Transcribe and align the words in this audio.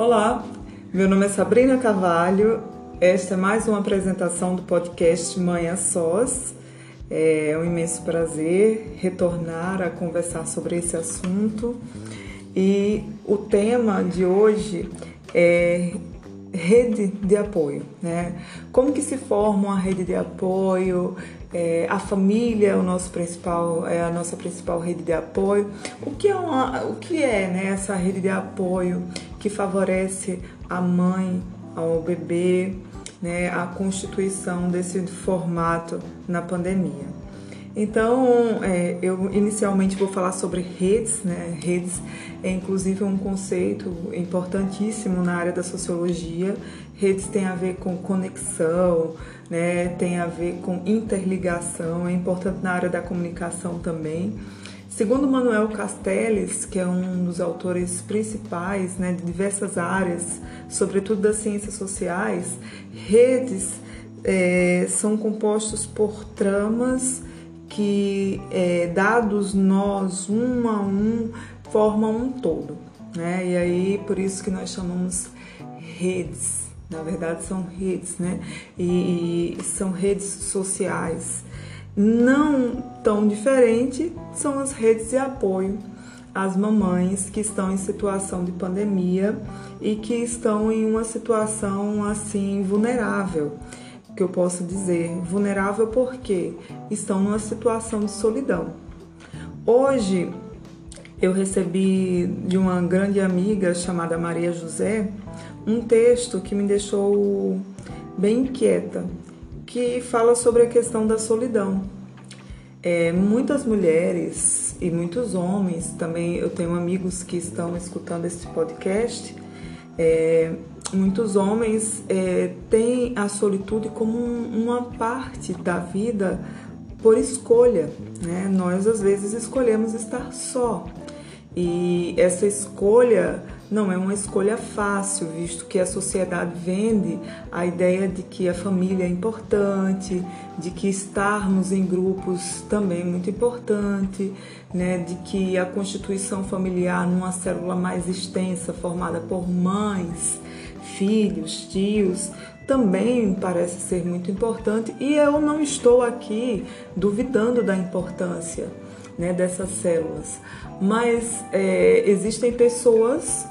Olá, 0.00 0.42
meu 0.94 1.06
nome 1.06 1.26
é 1.26 1.28
Sabrina 1.28 1.76
Carvalho. 1.76 2.62
Esta 3.02 3.34
é 3.34 3.36
mais 3.36 3.68
uma 3.68 3.80
apresentação 3.80 4.54
do 4.54 4.62
podcast 4.62 5.38
Mãe 5.38 5.76
Sós. 5.76 6.54
É 7.10 7.54
um 7.60 7.66
imenso 7.66 8.00
prazer 8.00 8.94
retornar 8.96 9.82
a 9.82 9.90
conversar 9.90 10.46
sobre 10.46 10.76
esse 10.78 10.96
assunto. 10.96 11.76
E 12.56 13.04
o 13.26 13.36
tema 13.36 14.02
de 14.02 14.24
hoje 14.24 14.88
é 15.34 15.92
rede 16.52 17.06
de 17.06 17.36
apoio, 17.36 17.84
né? 18.02 18.34
Como 18.72 18.92
que 18.92 19.02
se 19.02 19.16
forma 19.16 19.68
uma 19.68 19.78
rede 19.78 20.04
de 20.04 20.14
apoio? 20.14 21.16
É, 21.52 21.86
a 21.88 21.98
família 21.98 22.70
é 22.70 22.76
o 22.76 22.82
nosso 22.82 23.10
principal, 23.10 23.86
é 23.86 24.02
a 24.02 24.10
nossa 24.10 24.36
principal 24.36 24.78
rede 24.78 25.02
de 25.02 25.12
apoio. 25.12 25.70
O 26.02 26.12
que 26.12 26.28
é, 26.28 26.34
uma, 26.34 26.84
o 26.84 26.96
que 26.96 27.22
é 27.22 27.48
né, 27.48 27.66
essa 27.66 27.94
rede 27.94 28.20
de 28.20 28.28
apoio 28.28 29.02
que 29.38 29.48
favorece 29.48 30.40
a 30.68 30.80
mãe, 30.80 31.42
ao 31.74 32.00
bebê, 32.02 32.74
né, 33.20 33.48
a 33.48 33.66
constituição 33.66 34.68
desse 34.68 35.00
formato 35.06 35.98
na 36.28 36.40
pandemia? 36.42 37.19
Então, 37.74 38.64
é, 38.64 38.98
eu 39.00 39.32
inicialmente 39.32 39.94
vou 39.94 40.08
falar 40.08 40.32
sobre 40.32 40.60
redes, 40.60 41.22
né? 41.22 41.56
Redes 41.62 42.00
é 42.42 42.50
inclusive 42.50 43.04
um 43.04 43.16
conceito 43.16 43.94
importantíssimo 44.12 45.22
na 45.22 45.36
área 45.36 45.52
da 45.52 45.62
sociologia. 45.62 46.56
Redes 46.96 47.26
tem 47.26 47.44
a 47.44 47.54
ver 47.54 47.76
com 47.76 47.96
conexão, 47.96 49.14
né? 49.48 49.88
Tem 49.98 50.18
a 50.18 50.26
ver 50.26 50.58
com 50.62 50.82
interligação, 50.84 52.08
é 52.08 52.12
importante 52.12 52.58
na 52.60 52.72
área 52.72 52.88
da 52.88 53.00
comunicação 53.00 53.78
também. 53.78 54.36
Segundo 54.88 55.28
Manuel 55.28 55.68
Castells, 55.68 56.64
que 56.64 56.78
é 56.78 56.86
um 56.86 57.24
dos 57.24 57.40
autores 57.40 58.02
principais 58.02 58.98
né, 58.98 59.12
de 59.12 59.22
diversas 59.22 59.78
áreas, 59.78 60.40
sobretudo 60.68 61.22
das 61.22 61.36
ciências 61.36 61.74
sociais, 61.74 62.58
redes 62.92 63.74
é, 64.24 64.86
são 64.90 65.16
compostos 65.16 65.86
por 65.86 66.24
tramas 66.24 67.22
que, 67.70 68.42
é, 68.50 68.88
dados 68.88 69.54
nós 69.54 70.28
um 70.28 70.68
a 70.68 70.80
um, 70.82 71.30
formam 71.70 72.16
um 72.16 72.32
todo. 72.32 72.76
Né? 73.16 73.46
E 73.46 73.56
aí, 73.56 74.00
por 74.06 74.18
isso 74.18 74.44
que 74.44 74.50
nós 74.50 74.70
chamamos 74.70 75.28
redes. 75.78 76.68
Na 76.90 77.02
verdade, 77.02 77.44
são 77.44 77.62
redes, 77.62 78.18
né? 78.18 78.40
E, 78.76 79.56
e 79.58 79.62
são 79.62 79.92
redes 79.92 80.24
sociais. 80.24 81.44
Não 81.96 82.82
tão 83.04 83.28
diferente 83.28 84.12
são 84.34 84.58
as 84.58 84.72
redes 84.72 85.10
de 85.10 85.16
apoio 85.16 85.78
às 86.34 86.56
mamães 86.56 87.30
que 87.30 87.40
estão 87.40 87.72
em 87.72 87.76
situação 87.76 88.44
de 88.44 88.52
pandemia 88.52 89.38
e 89.80 89.96
que 89.96 90.14
estão 90.14 90.70
em 90.70 90.84
uma 90.84 91.04
situação 91.04 92.04
assim 92.04 92.62
vulnerável 92.62 93.56
que 94.20 94.24
eu 94.24 94.28
posso 94.28 94.64
dizer 94.64 95.08
vulnerável 95.22 95.86
porque 95.86 96.52
estão 96.90 97.22
numa 97.22 97.38
situação 97.38 98.00
de 98.00 98.10
solidão. 98.10 98.74
Hoje 99.64 100.30
eu 101.22 101.32
recebi 101.32 102.26
de 102.26 102.58
uma 102.58 102.82
grande 102.82 103.18
amiga 103.18 103.74
chamada 103.74 104.18
Maria 104.18 104.52
José 104.52 105.08
um 105.66 105.80
texto 105.80 106.38
que 106.38 106.54
me 106.54 106.64
deixou 106.64 107.58
bem 108.18 108.40
inquieta, 108.40 109.06
que 109.64 110.02
fala 110.02 110.34
sobre 110.34 110.64
a 110.64 110.66
questão 110.66 111.06
da 111.06 111.16
solidão. 111.16 111.84
É, 112.82 113.12
muitas 113.12 113.64
mulheres 113.64 114.76
e 114.82 114.90
muitos 114.90 115.34
homens, 115.34 115.94
também 115.98 116.36
eu 116.36 116.50
tenho 116.50 116.74
amigos 116.74 117.22
que 117.22 117.38
estão 117.38 117.74
escutando 117.74 118.26
esse 118.26 118.46
podcast, 118.48 119.34
é, 119.96 120.52
muitos 120.92 121.36
homens 121.36 122.02
é, 122.08 122.52
têm 122.68 123.12
a 123.16 123.28
solitude 123.28 123.88
como 123.90 124.16
uma 124.16 124.82
parte 124.82 125.52
da 125.52 125.78
vida 125.78 126.40
por 127.02 127.16
escolha. 127.16 127.90
Né? 128.22 128.48
Nós 128.50 128.86
às 128.86 129.00
vezes 129.00 129.32
escolhemos 129.32 129.94
estar 129.94 130.32
só 130.32 130.86
e 131.56 132.14
essa 132.16 132.46
escolha 132.46 133.42
não 133.68 133.90
é 133.90 133.96
uma 133.96 134.14
escolha 134.14 134.56
fácil, 134.56 135.28
visto 135.28 135.64
que 135.66 135.78
a 135.78 135.86
sociedade 135.86 136.52
vende 136.56 137.18
a 137.50 137.66
ideia 137.66 138.08
de 138.08 138.22
que 138.22 138.48
a 138.48 138.54
família 138.54 139.04
é 139.04 139.08
importante, 139.08 140.24
de 140.58 140.70
que 140.70 140.88
estarmos 140.88 141.72
em 141.72 141.84
grupos 141.84 142.62
também 142.68 143.02
é 143.02 143.04
muito 143.04 143.30
importante, 143.30 144.32
né? 144.72 144.98
de 144.98 145.16
que 145.16 145.58
a 145.58 145.64
constituição 145.64 146.44
familiar 146.44 147.06
numa 147.06 147.32
célula 147.32 147.74
mais 147.74 148.08
extensa, 148.08 148.72
formada 148.72 149.20
por 149.20 149.48
mães, 149.48 150.40
filhos, 151.00 151.66
tios, 151.70 152.30
também 152.66 153.32
parece 153.32 153.80
ser 153.80 154.04
muito 154.04 154.30
importante 154.30 154.94
e 155.00 155.14
eu 155.14 155.40
não 155.40 155.62
estou 155.62 156.02
aqui 156.02 156.62
duvidando 156.94 157.62
da 157.62 157.74
importância 157.74 158.68
né, 159.18 159.32
dessas 159.32 159.70
células, 159.70 160.38
mas 160.78 161.42
é, 161.52 162.04
existem 162.06 162.52
pessoas 162.52 163.46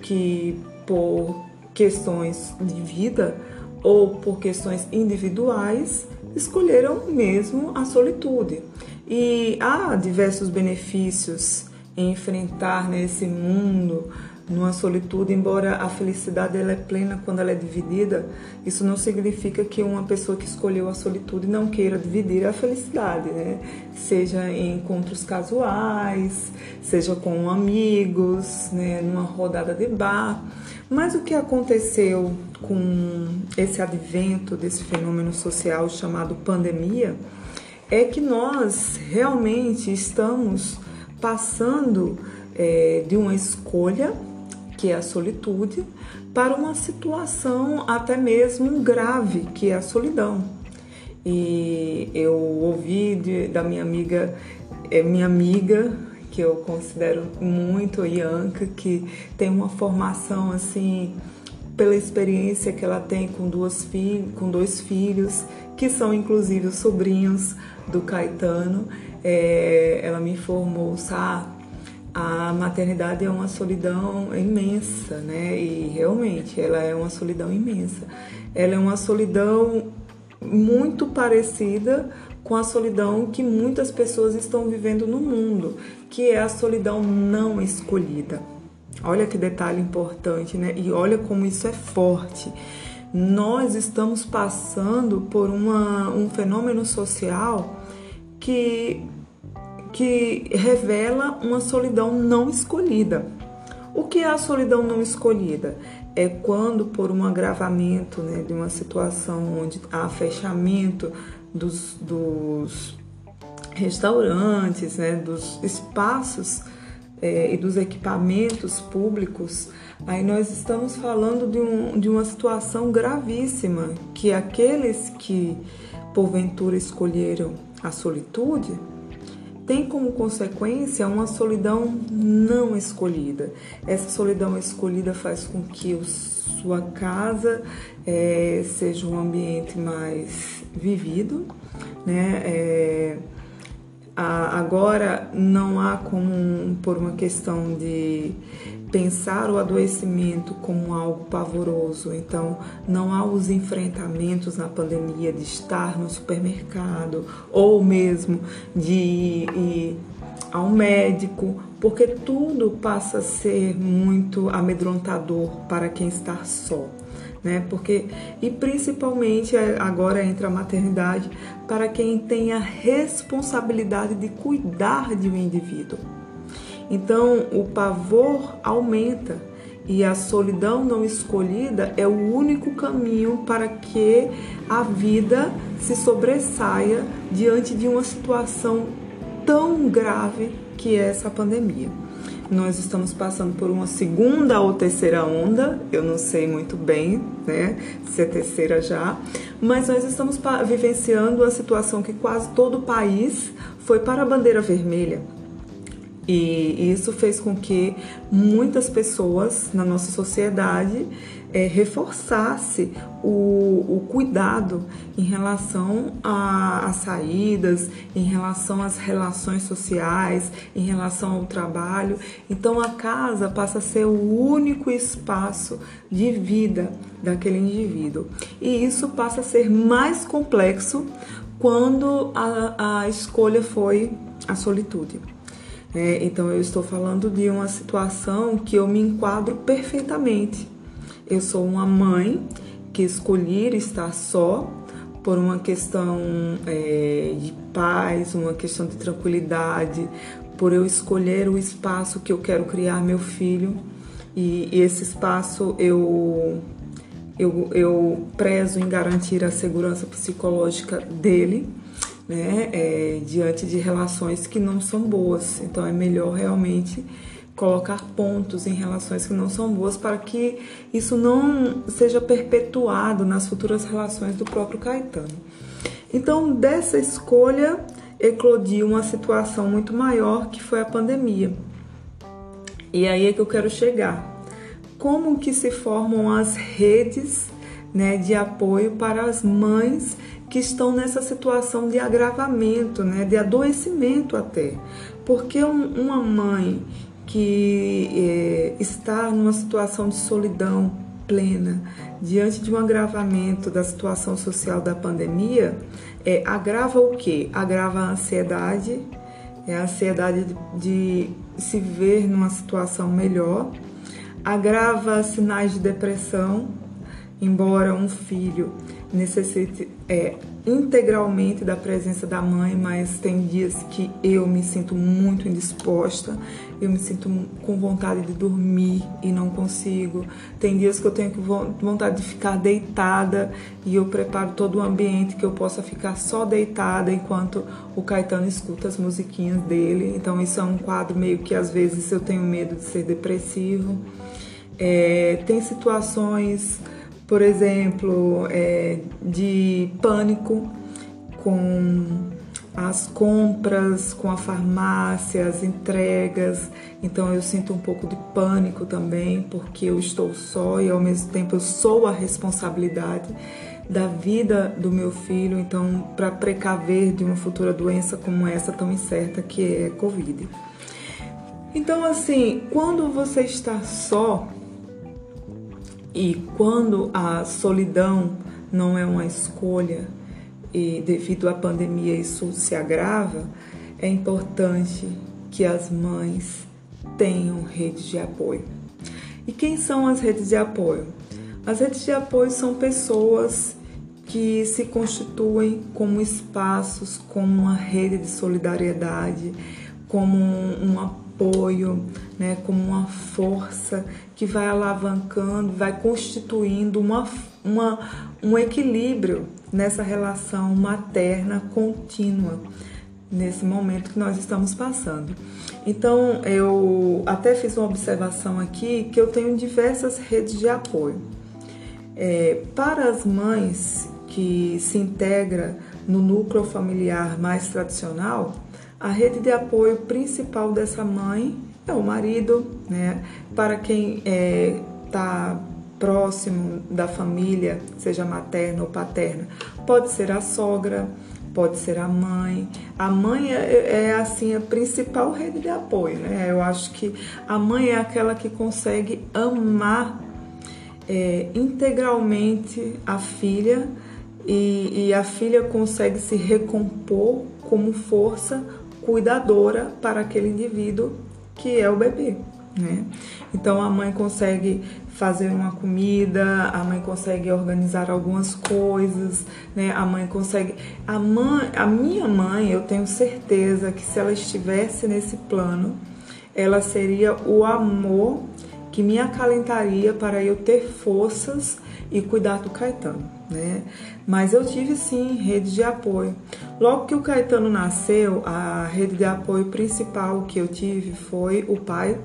que 0.00 0.58
por 0.86 1.44
questões 1.74 2.54
de 2.58 2.80
vida 2.80 3.36
ou 3.82 4.14
por 4.16 4.38
questões 4.38 4.88
individuais 4.90 6.06
escolheram 6.34 7.04
mesmo 7.06 7.72
a 7.74 7.84
solitude. 7.84 8.62
E 9.06 9.58
há 9.60 9.94
diversos 9.94 10.48
benefícios 10.48 11.66
em 11.94 12.12
enfrentar 12.12 12.88
nesse 12.88 13.26
mundo 13.26 14.10
numa 14.48 14.72
solitude, 14.74 15.32
embora 15.32 15.76
a 15.76 15.88
felicidade 15.88 16.58
ela 16.58 16.72
é 16.72 16.76
plena 16.76 17.20
quando 17.24 17.38
ela 17.38 17.50
é 17.50 17.54
dividida, 17.54 18.26
isso 18.64 18.84
não 18.84 18.96
significa 18.96 19.64
que 19.64 19.82
uma 19.82 20.02
pessoa 20.02 20.36
que 20.36 20.44
escolheu 20.44 20.88
a 20.88 20.94
solitude 20.94 21.46
não 21.46 21.68
queira 21.68 21.98
dividir 21.98 22.46
a 22.46 22.52
felicidade, 22.52 23.30
né? 23.30 23.58
Seja 23.94 24.50
em 24.50 24.76
encontros 24.76 25.24
casuais, 25.24 26.52
seja 26.82 27.16
com 27.16 27.48
amigos, 27.48 28.68
né? 28.70 29.00
numa 29.00 29.22
rodada 29.22 29.72
de 29.72 29.86
bar. 29.86 30.44
Mas 30.90 31.14
o 31.14 31.22
que 31.22 31.32
aconteceu 31.32 32.34
com 32.60 33.26
esse 33.56 33.80
advento 33.80 34.56
desse 34.56 34.84
fenômeno 34.84 35.32
social 35.32 35.88
chamado 35.88 36.34
pandemia 36.34 37.16
é 37.90 38.04
que 38.04 38.20
nós 38.20 38.98
realmente 39.10 39.90
estamos 39.90 40.78
passando 41.18 42.18
é, 42.54 43.04
de 43.08 43.16
uma 43.16 43.34
escolha 43.34 44.12
que 44.84 44.90
é 44.90 44.96
a 44.96 45.00
solitude, 45.00 45.82
para 46.34 46.54
uma 46.54 46.74
situação 46.74 47.88
até 47.88 48.18
mesmo 48.18 48.80
grave, 48.80 49.46
que 49.54 49.70
é 49.70 49.76
a 49.76 49.80
solidão. 49.80 50.44
E 51.24 52.10
eu 52.12 52.34
ouvi 52.34 53.16
de, 53.16 53.48
da 53.48 53.62
minha 53.62 53.80
amiga, 53.80 54.34
é 54.90 55.02
minha 55.02 55.24
amiga, 55.24 55.90
que 56.30 56.42
eu 56.42 56.56
considero 56.56 57.22
muito, 57.40 58.04
Ianca, 58.04 58.66
que 58.66 59.10
tem 59.38 59.48
uma 59.48 59.70
formação 59.70 60.52
assim, 60.52 61.14
pela 61.78 61.96
experiência 61.96 62.70
que 62.70 62.84
ela 62.84 63.00
tem 63.00 63.26
com, 63.26 63.48
duas 63.48 63.84
filhos, 63.84 64.34
com 64.34 64.50
dois 64.50 64.82
filhos, 64.82 65.44
que 65.78 65.88
são 65.88 66.12
inclusive 66.12 66.66
os 66.66 66.74
sobrinhos 66.74 67.56
do 67.88 68.02
Caetano. 68.02 68.86
É, 69.24 70.02
ela 70.02 70.20
me 70.20 70.32
informou, 70.32 70.98
sabe? 70.98 71.53
A 72.14 72.52
maternidade 72.52 73.24
é 73.24 73.30
uma 73.30 73.48
solidão 73.48 74.28
imensa, 74.36 75.18
né? 75.18 75.58
E 75.58 75.88
realmente 75.88 76.60
ela 76.60 76.78
é 76.78 76.94
uma 76.94 77.10
solidão 77.10 77.52
imensa. 77.52 78.06
Ela 78.54 78.74
é 78.74 78.78
uma 78.78 78.96
solidão 78.96 79.92
muito 80.40 81.06
parecida 81.08 82.08
com 82.44 82.54
a 82.54 82.62
solidão 82.62 83.26
que 83.26 83.42
muitas 83.42 83.90
pessoas 83.90 84.36
estão 84.36 84.68
vivendo 84.68 85.06
no 85.08 85.18
mundo, 85.18 85.76
que 86.08 86.30
é 86.30 86.40
a 86.40 86.48
solidão 86.48 87.02
não 87.02 87.60
escolhida. 87.60 88.40
Olha 89.02 89.26
que 89.26 89.36
detalhe 89.36 89.80
importante, 89.80 90.56
né? 90.56 90.72
E 90.76 90.92
olha 90.92 91.18
como 91.18 91.44
isso 91.44 91.66
é 91.66 91.72
forte. 91.72 92.52
Nós 93.12 93.74
estamos 93.74 94.24
passando 94.24 95.22
por 95.22 95.50
uma, 95.50 96.10
um 96.10 96.30
fenômeno 96.30 96.84
social 96.84 97.80
que 98.38 99.04
que 99.94 100.48
revela 100.50 101.38
uma 101.40 101.60
solidão 101.60 102.12
não 102.12 102.50
escolhida. 102.50 103.26
O 103.94 104.02
que 104.02 104.18
é 104.18 104.26
a 104.26 104.36
solidão 104.36 104.82
não 104.82 105.00
escolhida? 105.00 105.78
É 106.16 106.28
quando, 106.28 106.86
por 106.86 107.12
um 107.12 107.24
agravamento 107.24 108.20
né, 108.20 108.42
de 108.42 108.52
uma 108.52 108.68
situação 108.68 109.56
onde 109.56 109.80
há 109.92 110.08
fechamento 110.08 111.12
dos, 111.54 111.94
dos 112.00 112.98
restaurantes, 113.70 114.96
né, 114.96 115.14
dos 115.14 115.60
espaços 115.62 116.62
é, 117.22 117.54
e 117.54 117.56
dos 117.56 117.76
equipamentos 117.76 118.80
públicos, 118.80 119.68
aí 120.08 120.24
nós 120.24 120.50
estamos 120.50 120.96
falando 120.96 121.48
de, 121.48 121.60
um, 121.60 122.00
de 122.00 122.08
uma 122.08 122.24
situação 122.24 122.90
gravíssima, 122.90 123.90
que 124.12 124.32
aqueles 124.32 125.12
que 125.20 125.56
porventura 126.12 126.76
escolheram 126.76 127.54
a 127.80 127.92
solitude 127.92 128.72
tem 129.66 129.86
como 129.86 130.12
consequência 130.12 131.06
uma 131.06 131.26
solidão 131.26 131.98
não 132.10 132.76
escolhida. 132.76 133.52
Essa 133.86 134.08
solidão 134.10 134.58
escolhida 134.58 135.14
faz 135.14 135.44
com 135.44 135.62
que 135.62 135.94
o, 135.94 136.04
sua 136.04 136.80
casa 136.80 137.62
é, 138.06 138.64
seja 138.78 139.06
um 139.06 139.18
ambiente 139.18 139.78
mais 139.78 140.62
vivido, 140.74 141.46
né? 142.06 142.42
É, 142.44 143.18
agora 144.16 145.28
não 145.32 145.80
há 145.80 145.96
como, 145.96 146.76
por 146.82 146.96
uma 146.96 147.12
questão 147.12 147.74
de 147.74 148.32
pensar 148.92 149.50
o 149.50 149.58
adoecimento 149.58 150.54
como 150.54 150.94
algo 150.94 151.24
pavoroso. 151.24 152.14
Então, 152.14 152.58
não 152.86 153.12
há 153.12 153.24
os 153.24 153.50
enfrentamentos 153.50 154.56
na 154.56 154.68
pandemia 154.68 155.32
de 155.32 155.42
estar 155.42 155.98
no 155.98 156.08
supermercado 156.08 157.24
ou 157.50 157.82
mesmo 157.82 158.40
de 158.74 158.92
ir 158.92 159.96
ao 160.52 160.70
médico, 160.70 161.60
porque 161.80 162.06
tudo 162.06 162.78
passa 162.80 163.18
a 163.18 163.22
ser 163.22 163.74
muito 163.76 164.48
amedrontador 164.48 165.50
para 165.68 165.88
quem 165.88 166.06
está 166.06 166.44
só. 166.44 166.88
Né? 167.44 167.62
Porque 167.68 168.06
e 168.40 168.50
principalmente 168.50 169.54
é, 169.54 169.76
agora 169.78 170.24
entra 170.24 170.48
a 170.48 170.50
maternidade 170.50 171.30
para 171.68 171.86
quem 171.88 172.18
tem 172.18 172.54
a 172.54 172.58
responsabilidade 172.58 174.14
de 174.14 174.30
cuidar 174.30 175.14
de 175.14 175.28
um 175.28 175.36
indivíduo. 175.36 175.98
Então, 176.90 177.46
o 177.52 177.64
pavor 177.64 178.56
aumenta 178.62 179.36
e 179.86 180.02
a 180.02 180.14
solidão 180.14 180.82
não 180.82 181.04
escolhida 181.04 181.92
é 181.96 182.06
o 182.06 182.34
único 182.34 182.74
caminho 182.74 183.38
para 183.46 183.68
que 183.68 184.28
a 184.68 184.82
vida 184.82 185.52
se 185.78 185.94
sobressaia 185.94 187.04
diante 187.30 187.74
de 187.74 187.86
uma 187.86 188.02
situação 188.02 188.86
tão 189.44 189.88
grave 189.88 190.52
que 190.78 190.96
é 190.96 191.08
essa 191.08 191.28
pandemia. 191.28 191.90
Nós 192.50 192.78
estamos 192.78 193.12
passando 193.12 193.56
por 193.56 193.70
uma 193.70 193.86
segunda 193.86 194.60
ou 194.60 194.74
terceira 194.74 195.24
onda, 195.24 195.80
eu 195.90 196.02
não 196.02 196.18
sei 196.18 196.46
muito 196.46 196.76
bem, 196.76 197.22
né, 197.46 197.76
se 198.10 198.20
é 198.20 198.26
terceira 198.26 198.82
já, 198.82 199.18
mas 199.60 199.88
nós 199.88 200.04
estamos 200.04 200.38
vivenciando 200.66 201.42
a 201.42 201.50
situação 201.50 202.02
que 202.02 202.12
quase 202.12 202.48
todo 202.50 202.78
o 202.78 202.82
país 202.82 203.50
foi 203.80 204.00
para 204.00 204.22
a 204.22 204.26
bandeira 204.26 204.60
vermelha. 204.60 205.22
E 206.26 206.90
isso 206.92 207.12
fez 207.12 207.38
com 207.38 207.54
que 207.54 207.94
muitas 208.30 208.88
pessoas 208.88 209.70
na 209.74 209.84
nossa 209.84 210.10
sociedade 210.10 211.06
é, 211.54 211.68
reforçasse 211.68 212.92
o, 213.22 213.86
o, 213.88 214.06
cuidado 214.10 214.84
em 215.16 215.22
relação 215.22 216.14
às 216.20 216.96
saídas, 216.96 217.88
em 218.14 218.24
relação 218.24 218.82
às 218.82 218.98
relações 218.98 219.62
sociais, 219.62 220.50
em 220.74 220.84
relação 220.84 221.36
ao 221.36 221.46
trabalho. 221.46 222.18
Então 222.50 222.80
a 222.80 222.90
casa 222.90 223.48
passa 223.48 223.78
a 223.78 223.80
ser 223.80 224.04
o 224.04 224.36
único 224.36 224.90
espaço 224.90 225.78
de 226.10 226.32
vida 226.32 226.90
daquele 227.22 227.58
indivíduo. 227.58 228.26
E 228.60 228.84
isso 228.84 229.10
passa 229.10 229.40
a 229.40 229.44
ser 229.44 229.70
mais 229.70 230.24
complexo 230.24 231.06
quando 231.60 232.32
a, 232.34 233.02
a 233.02 233.08
escolha 233.08 233.62
foi 233.62 234.10
a 234.48 234.56
solitude. 234.56 235.20
É, 235.94 236.24
então 236.24 236.50
eu 236.50 236.60
estou 236.60 236.82
falando 236.82 237.30
de 237.30 237.48
uma 237.48 237.68
situação 237.68 238.58
que 238.58 238.74
eu 238.74 238.88
me 238.88 238.98
enquadro 238.98 239.54
perfeitamente. 239.54 240.73
Eu 241.26 241.40
sou 241.40 241.64
uma 241.64 241.86
mãe 241.86 242.46
que 242.92 243.02
escolhi 243.02 243.74
estar 243.76 244.12
só 244.12 244.70
por 245.22 245.38
uma 245.38 245.58
questão 245.58 246.18
é, 246.66 247.34
de 247.40 247.52
paz, 247.72 248.34
uma 248.34 248.52
questão 248.52 248.86
de 248.86 248.96
tranquilidade, 248.96 250.06
por 250.58 250.72
eu 250.72 250.84
escolher 250.84 251.48
o 251.48 251.56
espaço 251.56 252.20
que 252.20 252.30
eu 252.30 252.38
quero 252.38 252.64
criar 252.66 253.02
meu 253.02 253.18
filho 253.18 253.74
e, 254.36 254.68
e 254.70 254.80
esse 254.80 255.02
espaço 255.02 255.74
eu, 255.78 256.60
eu, 257.38 257.70
eu 257.72 258.26
prezo 258.36 258.78
em 258.78 258.88
garantir 258.88 259.42
a 259.44 259.50
segurança 259.50 260.06
psicológica 260.06 261.00
dele 261.00 261.68
né, 262.28 262.68
é, 262.72 263.20
diante 263.26 263.64
de 263.66 263.78
relações 263.78 264.46
que 264.46 264.58
não 264.58 264.80
são 264.80 265.00
boas. 265.00 265.60
Então 265.62 265.86
é 265.86 265.92
melhor 265.92 266.34
realmente 266.34 267.04
colocar 267.56 268.04
pontos 268.16 268.66
em 268.66 268.74
relações 268.74 269.26
que 269.26 269.32
não 269.32 269.48
são 269.48 269.72
boas 269.72 269.96
para 269.96 270.18
que 270.18 270.58
isso 270.92 271.16
não 271.16 271.84
seja 271.86 272.20
perpetuado 272.20 273.24
nas 273.24 273.46
futuras 273.46 273.84
relações 273.84 274.34
do 274.34 274.44
próprio 274.44 274.78
Caetano. 274.78 275.28
Então, 276.12 276.52
dessa 276.52 276.98
escolha 276.98 277.78
eclodiu 278.18 278.86
uma 278.86 279.02
situação 279.02 279.68
muito 279.68 279.92
maior 279.92 280.50
que 280.50 280.62
foi 280.62 280.80
a 280.80 280.84
pandemia. 280.84 281.52
E 282.92 283.06
aí 283.06 283.26
é 283.26 283.32
que 283.32 283.40
eu 283.40 283.46
quero 283.46 283.68
chegar. 283.68 284.32
Como 284.98 285.38
que 285.38 285.52
se 285.52 285.70
formam 285.70 286.32
as 286.32 286.56
redes 286.56 287.48
né, 287.92 288.16
de 288.16 288.34
apoio 288.34 288.92
para 288.92 289.22
as 289.22 289.42
mães 289.42 290.16
que 290.50 290.58
estão 290.58 290.92
nessa 290.92 291.22
situação 291.22 291.88
de 291.88 291.98
agravamento, 291.98 293.04
né, 293.04 293.24
de 293.24 293.36
adoecimento 293.36 294.36
até. 294.36 294.74
Porque 295.24 295.62
um, 295.64 296.00
uma 296.00 296.22
mãe 296.22 296.82
que 297.26 298.10
é, 298.14 298.76
está 298.78 299.30
numa 299.30 299.52
situação 299.52 300.08
de 300.08 300.16
solidão 300.16 300.92
plena, 301.26 301.82
diante 302.20 302.60
de 302.60 302.72
um 302.72 302.76
agravamento 302.76 303.70
da 303.70 303.82
situação 303.82 304.36
social 304.36 304.80
da 304.80 304.94
pandemia, 304.94 305.76
é, 306.24 306.42
agrava 306.46 306.98
o 306.98 307.16
que? 307.16 307.50
Agrava 307.52 308.00
a 308.00 308.10
ansiedade, 308.10 309.00
é 309.66 309.76
a 309.76 309.82
ansiedade 309.84 310.44
de, 310.44 310.54
de 310.78 311.30
se 311.56 311.80
ver 311.80 312.28
numa 312.28 312.50
situação 312.50 313.08
melhor, 313.08 313.70
agrava 314.44 315.22
sinais 315.22 315.72
de 315.72 315.78
depressão, 315.78 316.68
embora 317.40 317.94
um 317.94 318.08
filho 318.08 318.72
necessite 319.12 319.88
é, 320.08 320.34
integralmente 320.66 321.64
da 321.64 321.76
presença 321.76 322.26
da 322.26 322.42
mãe, 322.42 322.74
mas 322.74 323.18
tem 323.18 323.46
dias 323.46 323.74
que 323.90 324.10
eu 324.22 324.46
me 324.46 324.62
sinto 324.62 324.94
muito 324.94 325.48
indisposta, 325.48 326.38
eu 326.80 326.90
me 326.90 326.98
sinto 326.98 327.30
com 327.62 327.76
vontade 327.78 328.22
de 328.22 328.32
dormir 328.32 329.02
e 329.22 329.30
não 329.32 329.50
consigo. 329.50 330.24
Tem 330.58 330.76
dias 330.76 330.98
que 330.98 331.06
eu 331.06 331.10
tenho 331.10 331.32
vontade 331.80 332.16
de 332.16 332.22
ficar 332.22 332.56
deitada 332.56 333.52
e 333.84 333.94
eu 333.94 334.06
preparo 334.06 334.52
todo 334.52 334.78
o 334.78 334.82
ambiente 334.82 335.36
que 335.36 335.44
eu 335.44 335.52
possa 335.52 335.82
ficar 335.82 336.16
só 336.16 336.44
deitada 336.44 337.12
enquanto 337.12 337.64
o 337.94 338.02
Caetano 338.02 338.46
escuta 338.46 338.88
as 338.88 338.96
musiquinhas 338.96 339.62
dele. 339.62 340.14
Então 340.16 340.40
isso 340.40 340.60
é 340.60 340.62
um 340.62 340.78
quadro 340.78 341.18
meio 341.18 341.38
que 341.38 341.54
às 341.54 341.70
vezes 341.70 342.10
eu 342.10 342.20
tenho 342.20 342.42
medo 342.42 342.76
de 342.76 342.82
ser 342.82 343.04
depressivo. 343.04 343.98
É, 344.78 345.42
tem 345.46 345.60
situações 345.60 346.80
por 347.26 347.40
exemplo, 347.40 348.46
é, 348.50 348.98
de 349.22 349.90
pânico 350.00 350.70
com 351.42 352.30
as 352.76 353.06
compras, 353.06 354.12
com 354.12 354.30
a 354.30 354.36
farmácia, 354.36 355.46
as 355.46 355.62
entregas. 355.62 356.70
Então 357.02 357.32
eu 357.32 357.40
sinto 357.40 357.72
um 357.72 357.78
pouco 357.78 358.06
de 358.06 358.16
pânico 358.34 358.84
também, 358.84 359.42
porque 359.42 359.86
eu 359.86 359.98
estou 359.98 360.34
só 360.34 360.80
e 360.80 360.90
ao 360.90 361.00
mesmo 361.00 361.30
tempo 361.30 361.56
eu 361.56 361.60
sou 361.60 362.06
a 362.06 362.12
responsabilidade 362.12 363.28
da 363.88 364.06
vida 364.06 364.74
do 364.78 364.90
meu 364.90 365.10
filho, 365.10 365.58
então 365.58 366.12
para 366.16 366.30
precaver 366.30 367.12
de 367.12 367.22
uma 367.22 367.36
futura 367.36 367.72
doença 367.72 368.16
como 368.16 368.48
essa 368.48 368.72
tão 368.72 368.90
incerta 368.90 369.42
que 369.42 369.62
é 369.62 369.90
Covid. 369.90 370.48
Então 371.74 372.04
assim, 372.04 372.62
quando 372.70 373.08
você 373.08 373.42
está 373.42 373.80
só, 373.80 374.48
e 376.14 376.34
quando 376.56 377.10
a 377.12 377.44
solidão 377.44 378.36
não 378.72 378.96
é 378.96 379.04
uma 379.04 379.26
escolha 379.26 380.06
e 380.74 381.00
devido 381.00 381.48
à 381.48 381.54
pandemia 381.54 382.16
isso 382.16 382.52
se 382.52 382.74
agrava, 382.74 383.48
é 383.98 384.08
importante 384.08 385.08
que 385.50 385.64
as 385.64 385.88
mães 385.88 386.66
tenham 387.16 387.62
redes 387.62 388.04
de 388.04 388.18
apoio. 388.18 388.64
E 389.46 389.52
quem 389.52 389.76
são 389.76 390.08
as 390.08 390.18
redes 390.18 390.48
de 390.48 390.56
apoio? 390.56 391.06
As 391.64 391.78
redes 391.78 392.04
de 392.04 392.10
apoio 392.10 392.50
são 392.50 392.74
pessoas 392.74 393.76
que 394.26 394.64
se 394.64 394.86
constituem 394.86 395.80
como 395.94 396.20
espaços, 396.20 397.20
como 397.28 397.62
uma 397.62 397.76
rede 397.76 398.18
de 398.18 398.26
solidariedade, 398.26 399.52
como 400.08 400.36
um, 400.36 400.98
apoio, 400.98 402.04
né, 402.38 402.56
como 402.64 402.82
uma 402.82 403.06
força 403.06 404.04
que 404.34 404.46
vai 404.46 404.66
alavancando, 404.66 405.72
vai 405.72 406.00
constituindo 406.00 407.00
uma, 407.00 407.28
uma, 407.64 407.98
um 408.42 408.58
equilíbrio 408.58 409.46
nessa 409.72 410.02
relação 410.02 410.74
materna 410.74 411.62
contínua, 411.72 412.60
nesse 413.30 413.64
momento 413.64 414.10
que 414.10 414.18
nós 414.18 414.36
estamos 414.38 414.74
passando. 414.74 415.34
Então, 415.86 416.42
eu 416.44 417.22
até 417.26 417.54
fiz 417.54 417.76
uma 417.76 417.86
observação 417.86 418.58
aqui 418.58 419.10
que 419.12 419.20
eu 419.20 419.28
tenho 419.28 419.56
diversas 419.56 420.18
redes 420.18 420.58
de 420.58 420.68
apoio. 420.68 421.20
É, 422.16 422.62
para 422.74 423.10
as 423.10 423.24
mães 423.24 424.08
que 424.28 424.78
se 424.80 424.98
integram 424.98 425.76
no 426.06 426.20
núcleo 426.20 426.64
familiar 426.64 427.38
mais 427.38 427.68
tradicional, 427.68 428.54
A 429.04 429.08
rede 429.08 429.40
de 429.40 429.52
apoio 429.52 429.98
principal 429.98 430.72
dessa 430.72 431.04
mãe 431.04 431.54
é 431.86 431.92
o 431.92 432.02
marido, 432.02 432.64
né? 432.88 433.22
Para 433.54 433.76
quem 433.76 434.18
está 434.18 434.30
é, 434.30 434.80
tá 435.10 435.60
próximo 435.98 436.82
da 436.90 437.06
família, 437.06 437.80
seja 437.98 438.24
materna 438.24 438.82
ou 438.82 438.88
paterna, 438.88 439.46
pode 439.86 440.10
ser 440.10 440.30
a 440.32 440.40
sogra, 440.40 441.08
pode 441.52 441.78
ser 441.78 441.98
a 441.98 442.08
mãe. 442.08 442.68
A 442.98 443.10
mãe 443.10 443.52
é, 443.54 444.08
é, 444.08 444.14
assim 444.14 444.54
a 444.54 444.60
principal 444.60 445.32
rede 445.32 445.60
de 445.60 445.68
apoio, 445.68 446.18
né? 446.18 446.46
Eu 446.50 446.60
acho 446.60 446.90
que 446.90 447.14
a 447.46 447.58
mãe 447.58 447.90
é 447.90 447.96
aquela 447.96 448.34
que 448.34 448.48
consegue 448.48 449.24
amar 449.32 450.20
é, 451.08 451.48
integralmente 451.54 452.94
a 453.06 453.18
filha 453.18 453.88
e, 454.46 455.06
e 455.06 455.14
a 455.14 455.22
filha 455.22 455.62
consegue 455.62 456.18
se 456.18 456.36
recompor 456.36 457.44
como 457.62 457.92
força 457.92 458.64
cuidadora 459.00 459.92
para 460.00 460.20
aquele 460.20 460.48
indivíduo 460.48 461.12
que 461.64 461.80
é 461.80 461.88
o 461.88 461.96
bebê. 461.96 462.36
Né? 462.78 463.04
Então 463.54 463.80
a 463.80 463.88
mãe 463.88 464.12
consegue 464.12 464.84
fazer 465.08 465.48
uma 465.48 465.72
comida, 465.72 466.64
a 466.64 466.84
mãe 466.84 467.00
consegue 467.00 467.50
organizar 467.50 468.10
algumas 468.10 468.54
coisas, 468.54 469.46
né? 469.74 469.92
A 469.92 470.04
mãe 470.04 470.26
consegue, 470.26 470.74
a 471.06 471.18
mãe, 471.18 471.70
a 471.74 471.86
minha 471.86 472.28
mãe, 472.28 472.70
eu 472.70 472.82
tenho 472.82 473.06
certeza 473.06 473.92
que 473.92 474.02
se 474.02 474.18
ela 474.18 474.32
estivesse 474.32 475.06
nesse 475.08 475.36
plano, 475.36 475.96
ela 476.54 476.82
seria 476.82 477.34
o 477.46 477.64
amor 477.64 478.42
que 478.92 479.02
me 479.02 479.18
acalentaria 479.18 480.12
para 480.12 480.42
eu 480.42 480.56
ter 480.56 480.88
forças 480.88 481.78
e 482.10 482.20
cuidar 482.20 482.58
do 482.58 482.70
Caetano, 482.70 483.22
né? 483.48 483.82
Mas 484.26 484.52
eu 484.52 484.64
tive 484.64 484.96
sim 484.96 485.36
rede 485.36 485.72
de 485.72 485.82
apoio. 485.82 486.34
Logo 486.80 487.06
que 487.06 487.14
o 487.14 487.20
Caetano 487.20 487.70
nasceu, 487.70 488.42
a 488.44 488.86
rede 488.86 489.16
de 489.16 489.24
apoio 489.24 489.66
principal 489.66 490.42
que 490.42 490.58
eu 490.58 490.66
tive 490.66 491.12
foi 491.12 491.64
o 491.68 491.76
pai, 491.76 492.18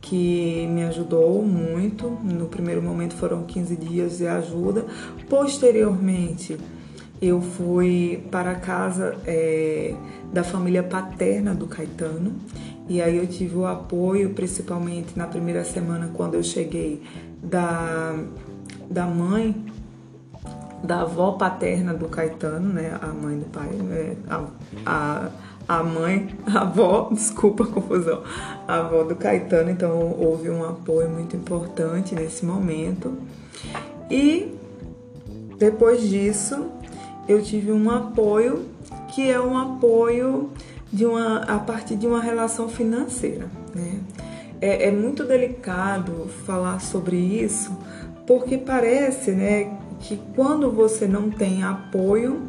que 0.00 0.66
me 0.70 0.84
ajudou 0.84 1.42
muito. 1.42 2.08
No 2.22 2.46
primeiro 2.46 2.82
momento 2.82 3.14
foram 3.14 3.44
15 3.44 3.76
dias 3.76 4.18
de 4.18 4.26
ajuda. 4.26 4.84
Posteriormente, 5.28 6.58
eu 7.20 7.40
fui 7.40 8.22
para 8.30 8.52
a 8.52 8.54
casa 8.56 9.16
é, 9.26 9.94
da 10.32 10.44
família 10.44 10.82
paterna 10.82 11.54
do 11.54 11.66
Caetano 11.66 12.34
e 12.88 13.02
aí 13.02 13.16
eu 13.16 13.26
tive 13.26 13.56
o 13.56 13.66
apoio, 13.66 14.30
principalmente 14.30 15.16
na 15.16 15.26
primeira 15.26 15.64
semana 15.64 16.10
quando 16.14 16.34
eu 16.34 16.42
cheguei, 16.42 17.02
da, 17.42 18.14
da 18.88 19.06
mãe, 19.06 19.54
da 20.82 21.02
avó 21.02 21.32
paterna 21.32 21.94
do 21.94 22.08
Caetano, 22.08 22.72
né? 22.72 22.98
A 23.00 23.08
mãe 23.08 23.38
do 23.38 23.46
pai, 23.46 23.68
né? 23.68 24.16
a, 24.28 24.44
a, 24.84 25.28
a 25.68 25.82
mãe, 25.82 26.34
a 26.46 26.60
avó, 26.60 27.08
desculpa 27.10 27.64
a 27.64 27.66
confusão, 27.66 28.22
a 28.66 28.80
avó 28.80 29.02
do 29.02 29.16
Caetano, 29.16 29.70
então 29.70 30.14
houve 30.18 30.50
um 30.50 30.64
apoio 30.64 31.08
muito 31.08 31.36
importante 31.36 32.14
nesse 32.14 32.44
momento. 32.44 33.14
E 34.10 34.54
depois 35.58 36.02
disso, 36.02 36.66
eu 37.28 37.42
tive 37.42 37.72
um 37.72 37.90
apoio 37.90 38.66
que 39.08 39.30
é 39.30 39.40
um 39.40 39.56
apoio 39.56 40.50
de 40.92 41.04
uma, 41.04 41.38
a 41.38 41.58
partir 41.58 41.96
de 41.96 42.06
uma 42.06 42.20
relação 42.20 42.68
financeira. 42.68 43.46
Né? 43.74 43.98
É, 44.60 44.88
é 44.88 44.90
muito 44.90 45.24
delicado 45.24 46.28
falar 46.44 46.80
sobre 46.80 47.16
isso 47.16 47.76
porque 48.26 48.58
parece 48.58 49.30
né, 49.30 49.72
que 50.00 50.20
quando 50.34 50.70
você 50.70 51.06
não 51.06 51.30
tem 51.30 51.62
apoio, 51.62 52.42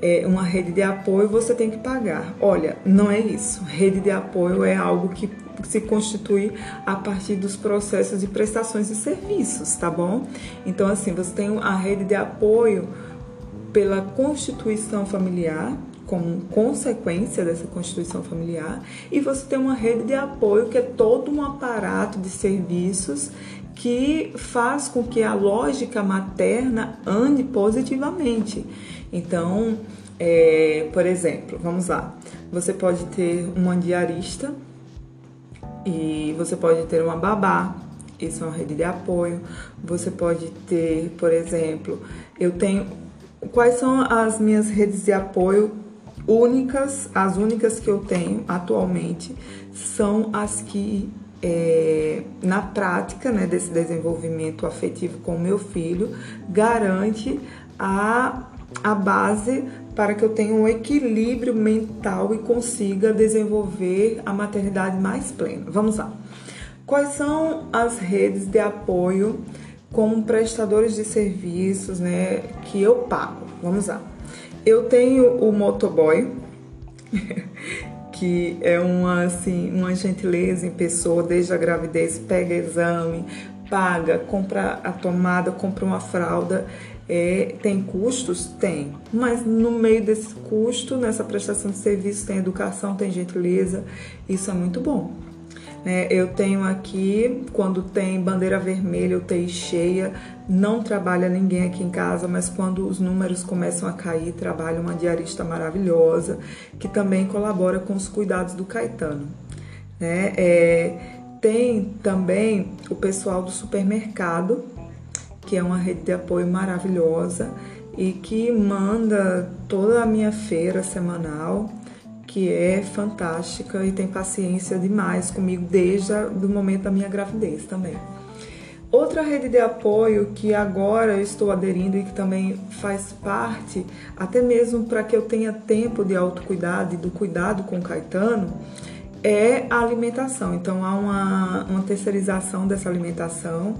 é, 0.00 0.26
uma 0.26 0.42
rede 0.42 0.72
de 0.72 0.82
apoio, 0.82 1.28
você 1.28 1.54
tem 1.54 1.70
que 1.70 1.78
pagar. 1.78 2.34
Olha, 2.40 2.76
não 2.84 3.10
é 3.10 3.18
isso. 3.18 3.64
Rede 3.64 4.00
de 4.00 4.10
apoio 4.10 4.64
é 4.64 4.74
algo 4.74 5.08
que 5.08 5.30
se 5.64 5.80
constitui 5.80 6.52
a 6.84 6.96
partir 6.96 7.36
dos 7.36 7.56
processos 7.56 8.20
de 8.20 8.26
prestações 8.26 8.88
de 8.88 8.94
serviços, 8.94 9.74
tá 9.76 9.90
bom? 9.90 10.26
Então, 10.64 10.86
assim, 10.88 11.12
você 11.12 11.32
tem 11.32 11.58
a 11.58 11.74
rede 11.74 12.04
de 12.04 12.14
apoio 12.14 12.88
pela 13.72 14.02
constituição 14.02 15.06
familiar, 15.06 15.76
como 16.06 16.42
consequência 16.52 17.44
dessa 17.44 17.66
constituição 17.66 18.22
familiar, 18.22 18.80
e 19.10 19.20
você 19.20 19.44
tem 19.44 19.58
uma 19.58 19.74
rede 19.74 20.04
de 20.04 20.14
apoio 20.14 20.68
que 20.68 20.78
é 20.78 20.82
todo 20.82 21.30
um 21.30 21.42
aparato 21.42 22.18
de 22.18 22.28
serviços 22.28 23.30
que 23.76 24.32
faz 24.36 24.88
com 24.88 25.04
que 25.04 25.22
a 25.22 25.34
lógica 25.34 26.02
materna 26.02 26.98
ande 27.06 27.44
positivamente. 27.44 28.66
Então, 29.12 29.78
é, 30.18 30.88
por 30.92 31.06
exemplo, 31.06 31.58
vamos 31.62 31.86
lá, 31.86 32.14
você 32.50 32.72
pode 32.72 33.04
ter 33.06 33.48
uma 33.54 33.76
diarista 33.76 34.52
e 35.84 36.34
você 36.36 36.56
pode 36.56 36.84
ter 36.86 37.02
uma 37.02 37.16
babá, 37.16 37.76
isso 38.18 38.42
é 38.42 38.46
uma 38.46 38.56
rede 38.56 38.74
de 38.74 38.82
apoio. 38.82 39.40
Você 39.84 40.10
pode 40.10 40.46
ter, 40.66 41.14
por 41.18 41.32
exemplo, 41.32 42.00
eu 42.40 42.52
tenho. 42.52 42.86
Quais 43.52 43.74
são 43.74 44.00
as 44.00 44.40
minhas 44.40 44.68
redes 44.68 45.04
de 45.04 45.12
apoio 45.12 45.72
únicas? 46.26 47.10
As 47.14 47.36
únicas 47.36 47.78
que 47.78 47.88
eu 47.88 47.98
tenho 47.98 48.42
atualmente 48.48 49.36
são 49.74 50.30
as 50.32 50.62
que 50.62 51.10
é, 51.42 52.22
na 52.42 52.62
prática 52.62 53.30
né, 53.30 53.46
desse 53.46 53.70
desenvolvimento 53.70 54.66
afetivo 54.66 55.18
com 55.18 55.38
meu 55.38 55.58
filho, 55.58 56.16
garante 56.48 57.40
a, 57.78 58.44
a 58.82 58.94
base 58.94 59.64
para 59.94 60.14
que 60.14 60.24
eu 60.24 60.30
tenha 60.30 60.54
um 60.54 60.68
equilíbrio 60.68 61.54
mental 61.54 62.34
e 62.34 62.38
consiga 62.38 63.12
desenvolver 63.12 64.20
a 64.26 64.32
maternidade 64.32 64.98
mais 65.00 65.32
plena. 65.32 65.64
Vamos 65.68 65.96
lá. 65.96 66.12
Quais 66.86 67.14
são 67.14 67.68
as 67.72 67.98
redes 67.98 68.46
de 68.46 68.58
apoio 68.58 69.40
como 69.92 70.22
prestadores 70.22 70.94
de 70.94 71.04
serviços 71.04 71.98
né, 71.98 72.42
que 72.64 72.80
eu 72.80 72.96
pago? 72.96 73.46
Vamos 73.62 73.86
lá. 73.86 74.00
Eu 74.64 74.84
tenho 74.84 75.36
o 75.38 75.50
motoboy, 75.52 76.30
que 78.18 78.56
é 78.62 78.80
uma, 78.80 79.24
assim, 79.24 79.72
uma 79.72 79.94
gentileza 79.94 80.66
em 80.66 80.70
pessoa, 80.70 81.22
desde 81.22 81.52
a 81.52 81.56
gravidez, 81.56 82.18
pega 82.18 82.54
exame, 82.54 83.24
paga, 83.68 84.18
compra 84.18 84.80
a 84.82 84.90
tomada, 84.90 85.50
compra 85.50 85.84
uma 85.84 86.00
fralda. 86.00 86.66
É, 87.08 87.54
tem 87.62 87.82
custos? 87.82 88.46
Tem. 88.46 88.92
Mas 89.12 89.44
no 89.44 89.70
meio 89.70 90.02
desse 90.02 90.34
custo, 90.34 90.96
nessa 90.96 91.22
prestação 91.22 91.70
de 91.70 91.76
serviço, 91.76 92.26
tem 92.26 92.38
educação, 92.38 92.96
tem 92.96 93.10
gentileza. 93.10 93.84
Isso 94.28 94.50
é 94.50 94.54
muito 94.54 94.80
bom. 94.80 95.12
Né? 95.84 96.08
Eu 96.10 96.28
tenho 96.28 96.64
aqui, 96.64 97.44
quando 97.52 97.82
tem 97.82 98.20
bandeira 98.20 98.58
vermelha, 98.58 99.18
UTI 99.18 99.48
cheia, 99.48 100.12
não 100.48 100.82
trabalha 100.82 101.28
ninguém 101.28 101.64
aqui 101.64 101.82
em 101.82 101.90
casa, 101.90 102.28
mas 102.28 102.48
quando 102.48 102.86
os 102.86 103.00
números 103.00 103.42
começam 103.42 103.88
a 103.88 103.92
cair, 103.92 104.32
trabalha 104.32 104.80
uma 104.80 104.94
diarista 104.94 105.42
maravilhosa, 105.42 106.38
que 106.78 106.88
também 106.88 107.26
colabora 107.26 107.78
com 107.78 107.94
os 107.94 108.08
cuidados 108.08 108.54
do 108.54 108.64
Caetano. 108.64 109.26
Né? 109.98 110.32
É, 110.36 110.98
tem 111.40 111.94
também 112.02 112.72
o 112.90 112.94
pessoal 112.94 113.42
do 113.42 113.50
supermercado, 113.50 114.64
que 115.42 115.56
é 115.56 115.62
uma 115.62 115.78
rede 115.78 116.02
de 116.02 116.12
apoio 116.12 116.46
maravilhosa 116.46 117.50
e 117.96 118.12
que 118.12 118.50
manda 118.52 119.50
toda 119.68 120.02
a 120.02 120.06
minha 120.06 120.32
feira 120.32 120.82
semanal 120.82 121.70
que 122.26 122.52
é 122.52 122.82
fantástica 122.82 123.82
e 123.84 123.92
tem 123.92 124.06
paciência 124.06 124.78
demais 124.78 125.30
comigo 125.30 125.64
desde 125.70 126.12
o 126.12 126.48
momento 126.48 126.82
da 126.82 126.90
minha 126.90 127.08
gravidez 127.08 127.64
também. 127.64 127.96
Outra 128.90 129.20
rede 129.22 129.48
de 129.48 129.58
apoio 129.58 130.32
que 130.34 130.54
agora 130.54 131.12
eu 131.12 131.20
estou 131.20 131.50
aderindo 131.50 131.96
e 131.96 132.04
que 132.04 132.12
também 132.12 132.56
faz 132.80 133.12
parte, 133.12 133.84
até 134.16 134.40
mesmo 134.40 134.84
para 134.84 135.02
que 135.02 135.16
eu 135.16 135.22
tenha 135.22 135.52
tempo 135.52 136.04
de 136.04 136.14
autocuidado 136.14 136.94
e 136.94 136.96
do 136.96 137.10
cuidado 137.10 137.64
com 137.64 137.78
o 137.78 137.82
Caetano, 137.82 138.52
é 139.24 139.66
a 139.68 139.80
alimentação. 139.80 140.54
Então 140.54 140.84
há 140.84 140.94
uma, 140.94 141.64
uma 141.64 141.82
terceirização 141.82 142.66
dessa 142.66 142.88
alimentação. 142.88 143.74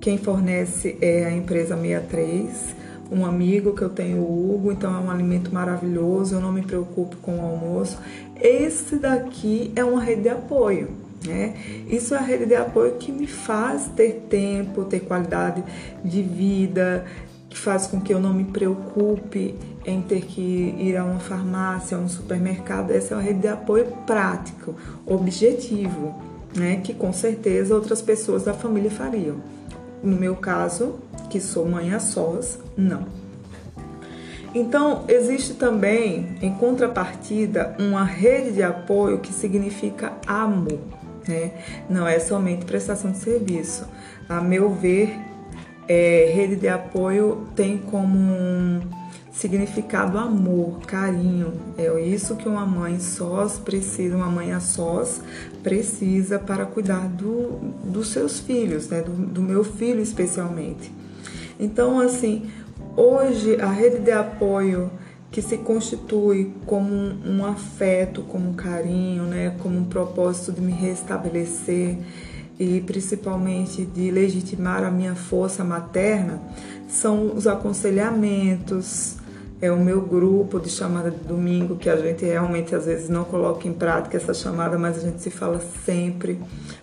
Quem 0.00 0.18
fornece 0.18 0.98
é 1.00 1.24
a 1.24 1.30
empresa 1.30 1.76
63 1.76 2.78
um 3.10 3.24
amigo 3.24 3.74
que 3.74 3.82
eu 3.82 3.88
tenho, 3.88 4.18
o 4.18 4.54
Hugo, 4.54 4.70
então 4.70 4.94
é 4.94 4.98
um 4.98 5.10
alimento 5.10 5.52
maravilhoso, 5.52 6.34
eu 6.34 6.40
não 6.40 6.52
me 6.52 6.62
preocupo 6.62 7.16
com 7.16 7.38
o 7.38 7.40
almoço. 7.40 7.98
Esse 8.36 8.96
daqui 8.96 9.72
é 9.74 9.82
uma 9.82 10.02
rede 10.02 10.22
de 10.22 10.28
apoio. 10.28 11.07
Né? 11.26 11.54
Isso 11.88 12.14
é 12.14 12.18
a 12.18 12.20
rede 12.20 12.46
de 12.46 12.54
apoio 12.54 12.94
que 12.94 13.10
me 13.10 13.26
faz 13.26 13.88
ter 13.96 14.26
tempo, 14.28 14.84
ter 14.84 15.00
qualidade 15.00 15.64
de 16.04 16.22
vida, 16.22 17.04
que 17.48 17.58
faz 17.58 17.86
com 17.86 18.00
que 18.00 18.12
eu 18.12 18.20
não 18.20 18.32
me 18.32 18.44
preocupe 18.44 19.54
em 19.84 20.00
ter 20.02 20.22
que 20.22 20.74
ir 20.78 20.96
a 20.96 21.04
uma 21.04 21.18
farmácia, 21.18 21.96
a 21.96 22.00
um 22.00 22.08
supermercado. 22.08 22.90
Essa 22.90 23.14
é 23.14 23.16
uma 23.16 23.22
rede 23.22 23.40
de 23.40 23.48
apoio 23.48 23.86
prático, 24.06 24.74
objetivo, 25.06 26.14
né? 26.54 26.80
que 26.84 26.94
com 26.94 27.12
certeza 27.12 27.74
outras 27.74 28.02
pessoas 28.02 28.44
da 28.44 28.52
família 28.52 28.90
fariam. 28.90 29.36
No 30.02 30.16
meu 30.16 30.36
caso, 30.36 30.96
que 31.28 31.40
sou 31.40 31.66
mãe 31.66 31.92
a 31.92 31.98
sós, 31.98 32.58
não. 32.76 33.06
Então, 34.54 35.04
existe 35.08 35.54
também, 35.54 36.36
em 36.40 36.52
contrapartida, 36.54 37.76
uma 37.78 38.04
rede 38.04 38.52
de 38.52 38.62
apoio 38.62 39.18
que 39.18 39.32
significa 39.32 40.12
amor. 40.26 40.78
Né? 41.28 41.52
Não 41.88 42.06
é 42.06 42.18
somente 42.18 42.64
prestação 42.64 43.12
de 43.12 43.18
serviço. 43.18 43.86
A 44.28 44.40
meu 44.40 44.70
ver, 44.70 45.14
é, 45.86 46.30
rede 46.34 46.56
de 46.56 46.68
apoio 46.68 47.46
tem 47.54 47.78
como 47.78 48.18
um 48.18 48.80
significado 49.30 50.18
amor, 50.18 50.80
carinho. 50.80 51.52
É 51.76 52.00
isso 52.00 52.34
que 52.34 52.48
uma 52.48 52.66
mãe 52.66 52.98
sós 52.98 53.58
precisa, 53.58 54.16
uma 54.16 54.26
mãe 54.26 54.52
a 54.52 54.58
sós 54.58 55.20
precisa 55.62 56.38
para 56.38 56.66
cuidar 56.66 57.06
do, 57.08 57.58
dos 57.84 58.08
seus 58.08 58.40
filhos, 58.40 58.88
né? 58.88 59.00
do, 59.00 59.12
do 59.12 59.40
meu 59.40 59.62
filho 59.62 60.00
especialmente. 60.00 60.90
Então, 61.58 62.00
assim, 62.00 62.50
hoje 62.96 63.60
a 63.60 63.70
rede 63.70 63.98
de 64.00 64.10
apoio 64.10 64.90
que 65.30 65.42
se 65.42 65.58
constitui 65.58 66.52
como 66.64 66.92
um, 66.92 67.38
um, 67.38 67.44
afeto, 67.44 68.22
como 68.22 68.50
um 68.50 68.54
carinho, 68.54 69.24
né, 69.24 69.54
como 69.62 69.78
um 69.78 69.84
propósito 69.84 70.52
de 70.52 70.60
me 70.60 70.72
restabelecer 70.72 71.98
e 72.58 72.80
principalmente 72.80 73.84
de 73.84 74.10
legitimar 74.10 74.82
a 74.82 74.90
minha 74.90 75.14
força 75.14 75.62
materna, 75.62 76.40
são 76.88 77.36
os 77.36 77.46
aconselhamentos, 77.46 79.16
é 79.60 79.70
o 79.70 79.78
meu 79.78 80.00
grupo 80.00 80.58
de 80.58 80.68
chamada 80.68 81.10
de 81.10 81.18
domingo, 81.18 81.76
que 81.76 81.90
a 81.90 81.96
gente 81.96 82.24
realmente 82.24 82.74
às 82.74 82.86
vezes 82.86 83.08
não 83.08 83.24
coloca 83.24 83.68
em 83.68 83.72
prática 83.72 84.16
essa 84.16 84.32
chamada, 84.32 84.78
mas 84.78 84.96
a 84.96 85.00
gente 85.00 85.20
se 85.20 85.30
fala 85.30 85.60
sempre, 85.84 86.40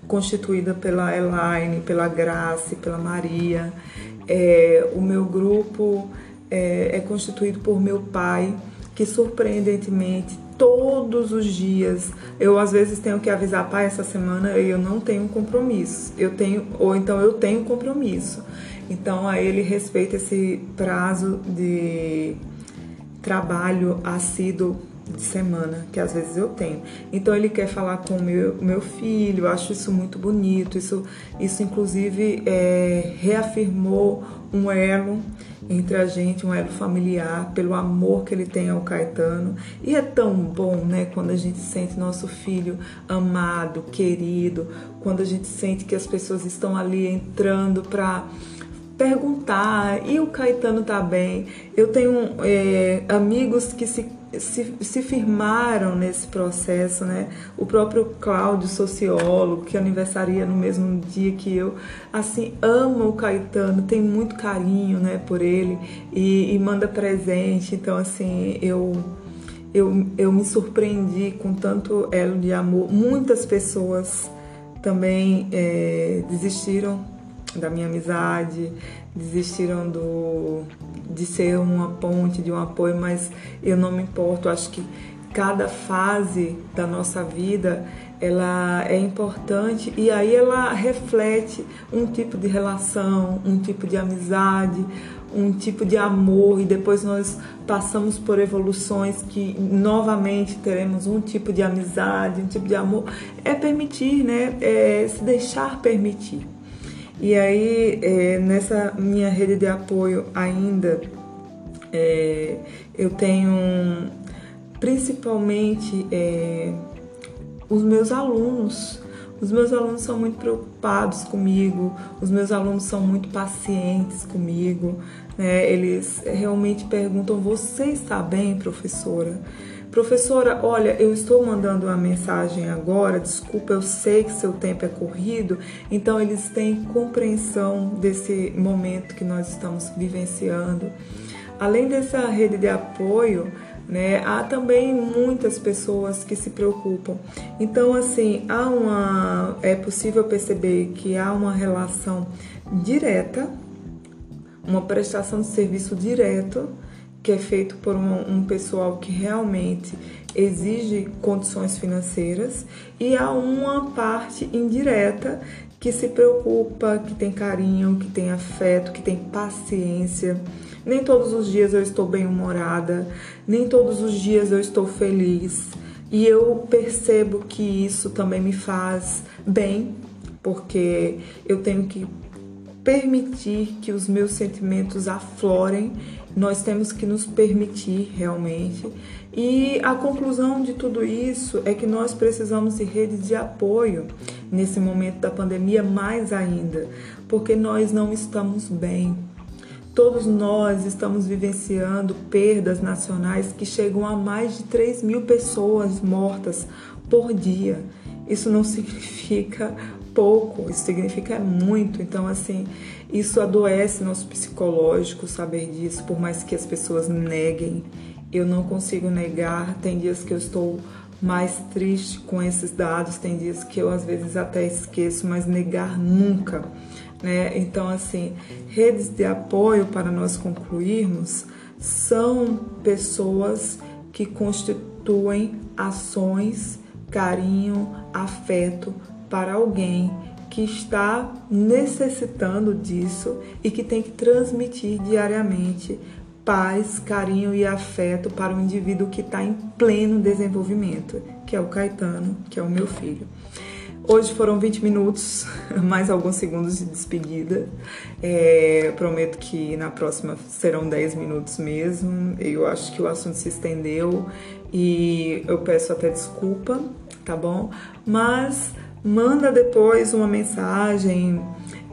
constituída 0.07 0.73
pela 0.73 1.15
Elaine, 1.15 1.81
pela 1.81 2.07
Grace, 2.07 2.75
pela 2.75 2.97
Maria. 2.97 3.73
É, 4.27 4.91
o 4.93 5.01
meu 5.01 5.25
grupo 5.25 6.09
é, 6.55 6.97
é 6.97 6.99
constituído 6.99 7.59
por 7.59 7.81
meu 7.81 7.99
pai, 7.99 8.55
que 8.95 9.05
surpreendentemente 9.05 10.39
todos 10.57 11.33
os 11.33 11.45
dias 11.45 12.11
eu 12.39 12.57
às 12.57 12.71
vezes 12.71 12.99
tenho 12.99 13.19
que 13.19 13.29
avisar 13.29 13.69
pai 13.69 13.85
essa 13.85 14.05
semana 14.05 14.51
eu 14.51 14.77
não 14.77 15.01
tenho 15.01 15.27
compromisso 15.27 16.13
eu 16.17 16.31
tenho 16.31 16.65
ou 16.79 16.95
então 16.95 17.19
eu 17.19 17.33
tenho 17.33 17.65
compromisso 17.65 18.41
então 18.89 19.27
a 19.27 19.41
ele 19.41 19.61
respeita 19.61 20.15
esse 20.15 20.61
prazo 20.77 21.41
de 21.45 22.37
trabalho 23.21 23.99
assíduo 24.01 24.77
de 25.13 25.21
semana, 25.21 25.85
que 25.91 25.99
às 25.99 26.13
vezes 26.13 26.35
eu 26.35 26.49
tenho. 26.49 26.81
Então 27.13 27.35
ele 27.35 27.49
quer 27.49 27.67
falar 27.67 27.97
com 27.97 28.19
meu, 28.19 28.55
meu 28.55 28.81
filho, 28.81 29.45
eu 29.45 29.49
acho 29.49 29.71
isso 29.71 29.91
muito 29.91 30.17
bonito. 30.17 30.77
Isso, 30.77 31.03
isso 31.39 31.61
inclusive 31.61 32.43
é, 32.45 33.13
reafirmou 33.19 34.23
um 34.53 34.71
elo 34.71 35.19
entre 35.69 35.95
a 35.95 36.05
gente, 36.05 36.45
um 36.45 36.53
elo 36.53 36.69
familiar, 36.69 37.51
pelo 37.53 37.73
amor 37.73 38.23
que 38.23 38.33
ele 38.33 38.45
tem 38.45 38.69
ao 38.69 38.81
Caetano. 38.81 39.55
E 39.83 39.95
é 39.95 40.01
tão 40.01 40.33
bom, 40.33 40.77
né, 40.77 41.05
quando 41.05 41.31
a 41.31 41.35
gente 41.35 41.57
sente 41.57 41.99
nosso 41.99 42.27
filho 42.27 42.77
amado, 43.07 43.83
querido, 43.91 44.67
quando 45.01 45.21
a 45.21 45.25
gente 45.25 45.47
sente 45.47 45.85
que 45.85 45.95
as 45.95 46.05
pessoas 46.05 46.45
estão 46.45 46.75
ali 46.75 47.07
entrando 47.07 47.81
para 47.81 48.25
perguntar 48.97 50.07
e 50.07 50.19
o 50.19 50.27
Caetano 50.27 50.83
tá 50.83 51.01
bem. 51.01 51.47
Eu 51.75 51.89
tenho 51.89 52.35
é, 52.43 53.03
amigos 53.09 53.73
que 53.73 53.85
se, 53.85 54.05
se, 54.39 54.75
se, 54.81 55.01
firmaram 55.01 55.95
nesse 55.95 56.27
processo, 56.27 57.05
né? 57.05 57.27
O 57.57 57.65
próprio 57.65 58.05
Cláudio, 58.19 58.67
sociólogo, 58.67 59.63
que 59.63 59.77
aniversaria 59.77 60.45
no 60.45 60.55
mesmo 60.55 60.99
dia 61.01 61.31
que 61.33 61.55
eu, 61.55 61.75
assim, 62.11 62.53
ama 62.61 63.05
o 63.05 63.13
Caetano, 63.13 63.83
tem 63.83 64.01
muito 64.01 64.35
carinho, 64.35 64.99
né, 64.99 65.21
por 65.25 65.41
ele 65.41 65.77
e, 66.11 66.53
e 66.53 66.59
manda 66.59 66.87
presente. 66.87 67.75
Então, 67.75 67.97
assim, 67.97 68.57
eu, 68.61 68.93
eu, 69.73 70.07
eu 70.17 70.31
me 70.31 70.45
surpreendi 70.45 71.31
com 71.31 71.53
tanto 71.53 72.09
elo 72.11 72.39
de 72.39 72.53
amor. 72.53 72.91
Muitas 72.91 73.45
pessoas 73.45 74.29
também 74.81 75.47
é, 75.51 76.23
desistiram 76.29 77.14
da 77.59 77.69
minha 77.69 77.87
amizade, 77.87 78.71
desistiram 79.15 79.89
do, 79.89 80.63
de 81.09 81.25
ser 81.25 81.57
uma 81.57 81.89
ponte, 81.89 82.41
de 82.41 82.51
um 82.51 82.61
apoio, 82.61 82.95
mas 82.95 83.31
eu 83.63 83.77
não 83.77 83.91
me 83.91 84.03
importo. 84.03 84.49
Acho 84.49 84.69
que 84.69 84.83
cada 85.33 85.67
fase 85.67 86.57
da 86.73 86.87
nossa 86.87 87.21
vida 87.23 87.85
ela 88.21 88.85
é 88.87 88.97
importante 88.97 89.93
e 89.97 90.09
aí 90.09 90.33
ela 90.33 90.71
reflete 90.71 91.65
um 91.91 92.05
tipo 92.05 92.37
de 92.37 92.47
relação, 92.47 93.41
um 93.45 93.57
tipo 93.57 93.85
de 93.85 93.97
amizade, 93.97 94.85
um 95.35 95.51
tipo 95.51 95.85
de 95.85 95.97
amor 95.97 96.61
e 96.61 96.63
depois 96.63 97.03
nós 97.03 97.37
passamos 97.67 98.17
por 98.17 98.39
evoluções 98.39 99.21
que 99.23 99.55
novamente 99.59 100.55
teremos 100.55 101.05
um 101.05 101.19
tipo 101.19 101.51
de 101.51 101.61
amizade, 101.61 102.41
um 102.41 102.47
tipo 102.47 102.67
de 102.67 102.75
amor. 102.75 103.03
É 103.43 103.53
permitir, 103.53 104.23
né? 104.23 104.55
É 104.61 105.05
se 105.09 105.21
deixar 105.21 105.81
permitir. 105.81 106.54
E 107.19 107.33
aí, 107.35 107.99
é, 108.01 108.39
nessa 108.39 108.93
minha 108.97 109.29
rede 109.29 109.55
de 109.55 109.67
apoio 109.67 110.25
ainda, 110.33 110.99
é, 111.91 112.57
eu 112.97 113.09
tenho 113.09 114.11
principalmente 114.79 116.05
é, 116.11 116.73
os 117.69 117.83
meus 117.83 118.11
alunos. 118.11 118.99
Os 119.39 119.51
meus 119.51 119.73
alunos 119.73 120.01
são 120.01 120.17
muito 120.17 120.37
preocupados 120.37 121.25
comigo, 121.25 121.93
os 122.21 122.31
meus 122.31 122.53
alunos 122.53 122.83
são 122.83 123.01
muito 123.01 123.27
pacientes 123.29 124.23
comigo, 124.25 124.99
né? 125.37 125.69
Eles 125.69 126.23
realmente 126.25 126.85
perguntam: 126.85 127.37
Você 127.41 127.87
está 127.87 128.21
bem, 128.21 128.57
professora? 128.57 129.41
Professora, 129.95 130.59
olha, 130.61 131.01
eu 131.01 131.13
estou 131.13 131.45
mandando 131.45 131.85
uma 131.85 131.95
mensagem 131.95 132.69
agora, 132.69 133.17
desculpa, 133.17 133.71
eu 133.71 133.81
sei 133.81 134.25
que 134.25 134.31
seu 134.33 134.51
tempo 134.51 134.83
é 134.83 134.89
corrido, 134.89 135.57
então 135.89 136.19
eles 136.19 136.49
têm 136.49 136.83
compreensão 136.83 137.95
desse 137.95 138.53
momento 138.57 139.15
que 139.15 139.23
nós 139.23 139.47
estamos 139.47 139.89
vivenciando. 139.95 140.91
Além 141.57 141.87
dessa 141.87 142.27
rede 142.27 142.57
de 142.57 142.67
apoio, 142.67 143.49
né, 143.87 144.21
há 144.25 144.43
também 144.43 144.93
muitas 144.93 145.57
pessoas 145.57 146.25
que 146.25 146.35
se 146.35 146.49
preocupam. 146.49 147.15
Então, 147.57 147.93
assim, 147.93 148.43
há 148.49 148.67
uma, 148.67 149.57
é 149.61 149.75
possível 149.75 150.25
perceber 150.25 150.91
que 150.93 151.15
há 151.15 151.31
uma 151.31 151.53
relação 151.53 152.27
direta, 152.83 153.47
uma 154.67 154.81
prestação 154.81 155.39
de 155.39 155.47
serviço 155.47 155.95
direto 155.95 156.67
que 157.25 157.31
é 157.31 157.39
feito 157.39 157.75
por 157.77 157.95
um, 157.95 158.35
um 158.35 158.43
pessoal 158.43 158.97
que 158.97 159.11
realmente 159.11 159.97
exige 160.35 161.07
condições 161.23 161.75
financeiras, 161.75 162.67
e 162.99 163.17
há 163.17 163.31
uma 163.31 163.89
parte 163.89 164.47
indireta 164.53 165.41
que 165.79 165.91
se 165.91 166.09
preocupa, 166.09 166.99
que 166.99 167.15
tem 167.15 167.31
carinho, 167.31 167.97
que 167.97 168.11
tem 168.11 168.29
afeto, 168.29 168.91
que 168.91 169.01
tem 169.01 169.15
paciência. 169.15 170.39
Nem 170.85 171.03
todos 171.03 171.33
os 171.33 171.47
dias 171.47 171.73
eu 171.73 171.81
estou 171.81 172.05
bem-humorada, 172.05 173.07
nem 173.47 173.67
todos 173.67 174.01
os 174.01 174.13
dias 174.13 174.51
eu 174.51 174.59
estou 174.59 174.85
feliz. 174.85 175.69
E 176.11 176.27
eu 176.27 176.67
percebo 176.69 177.39
que 177.39 177.63
isso 177.63 178.11
também 178.11 178.39
me 178.39 178.53
faz 178.53 179.23
bem, 179.47 179.95
porque 180.43 181.17
eu 181.43 181.63
tenho 181.63 181.87
que 181.87 182.05
permitir 182.83 183.79
que 183.81 183.91
os 183.91 184.07
meus 184.07 184.33
sentimentos 184.33 185.07
aflorem 185.07 185.93
nós 186.35 186.61
temos 186.61 186.91
que 186.91 187.05
nos 187.05 187.25
permitir 187.25 188.11
realmente. 188.15 188.91
E 189.33 189.79
a 189.83 189.95
conclusão 189.95 190.61
de 190.61 190.73
tudo 190.73 191.03
isso 191.03 191.61
é 191.65 191.73
que 191.73 191.85
nós 191.85 192.13
precisamos 192.13 192.77
de 192.77 192.83
redes 192.83 193.27
de 193.27 193.35
apoio 193.35 194.07
nesse 194.51 194.79
momento 194.79 195.19
da 195.19 195.31
pandemia, 195.31 195.81
mais 195.81 196.33
ainda, 196.33 196.87
porque 197.27 197.55
nós 197.55 197.91
não 197.91 198.11
estamos 198.11 198.67
bem. 198.67 199.15
Todos 199.93 200.25
nós 200.25 200.85
estamos 200.85 201.25
vivenciando 201.25 202.13
perdas 202.29 202.81
nacionais 202.81 203.53
que 203.57 203.65
chegam 203.65 204.05
a 204.05 204.13
mais 204.13 204.57
de 204.57 204.63
3 204.63 205.01
mil 205.03 205.21
pessoas 205.21 206.01
mortas 206.01 206.67
por 207.09 207.33
dia. 207.33 207.81
Isso 208.27 208.49
não 208.49 208.63
significa 208.63 209.73
pouco, 210.13 210.69
isso 210.69 210.85
significa 210.85 211.39
muito. 211.39 212.01
Então, 212.01 212.27
assim, 212.27 212.65
isso 213.11 213.39
adoece 213.39 214.03
nosso 214.03 214.27
psicológico 214.27 215.27
saber 215.27 215.69
disso, 215.71 216.03
por 216.03 216.19
mais 216.19 216.43
que 216.43 216.55
as 216.55 216.65
pessoas 216.65 217.07
neguem. 217.07 217.83
Eu 218.31 218.45
não 218.45 218.63
consigo 218.63 219.09
negar. 219.09 219.75
Tem 219.81 219.99
dias 219.99 220.23
que 220.23 220.33
eu 220.33 220.37
estou 220.37 220.79
mais 221.21 221.57
triste 221.73 222.19
com 222.19 222.41
esses 222.41 222.71
dados, 222.71 223.17
tem 223.17 223.37
dias 223.37 223.63
que 223.63 223.79
eu 223.79 223.89
às 223.89 224.03
vezes 224.03 224.35
até 224.35 224.65
esqueço, 224.65 225.25
mas 225.27 225.45
negar 225.45 225.97
nunca. 225.97 226.63
Né? 227.23 227.57
Então, 227.57 227.87
assim, 227.87 228.33
redes 228.67 229.09
de 229.09 229.23
apoio 229.23 229.85
para 229.85 230.11
nós 230.11 230.35
concluirmos 230.35 231.45
são 231.79 232.59
pessoas 232.83 233.79
que 234.11 234.25
constituem 234.25 235.59
ações, 235.77 236.79
carinho, 237.09 237.95
afeto 238.13 238.93
para 239.29 239.53
alguém 239.53 240.11
que 240.55 240.63
está 240.63 241.33
necessitando 241.51 242.73
disso 242.73 243.41
e 243.61 243.69
que 243.69 243.83
tem 243.83 244.01
que 244.01 244.11
transmitir 244.11 245.01
diariamente 245.03 245.99
paz, 246.45 246.97
carinho 246.97 247.53
e 247.53 247.65
afeto 247.65 248.29
para 248.29 248.53
um 248.53 248.61
indivíduo 248.61 249.09
que 249.09 249.19
está 249.19 249.43
em 249.43 249.51
pleno 249.77 250.17
desenvolvimento, 250.17 251.21
que 251.45 251.57
é 251.57 251.59
o 251.59 251.65
Caetano, 251.65 252.37
que 252.49 252.57
é 252.57 252.63
o 252.63 252.69
meu 252.69 252.87
filho. 252.87 253.27
Hoje 254.07 254.33
foram 254.33 254.57
20 254.57 254.81
minutos, 254.81 255.45
mais 255.83 256.09
alguns 256.09 256.37
segundos 256.37 256.77
de 256.77 256.85
despedida. 256.85 257.67
É, 258.23 258.93
prometo 258.95 259.37
que 259.37 259.75
na 259.75 259.89
próxima 259.89 260.37
serão 260.47 260.87
10 260.87 261.15
minutos 261.15 261.57
mesmo. 261.57 262.33
Eu 262.39 262.65
acho 262.65 262.93
que 262.93 263.01
o 263.01 263.09
assunto 263.09 263.35
se 263.35 263.49
estendeu 263.49 264.27
e 264.71 265.43
eu 265.49 265.57
peço 265.57 265.91
até 265.91 266.09
desculpa, 266.09 266.79
tá 267.25 267.35
bom? 267.35 267.71
Mas 268.05 268.71
manda 269.05 269.51
depois 269.51 270.15
uma 270.15 270.27
mensagem, 270.27 271.39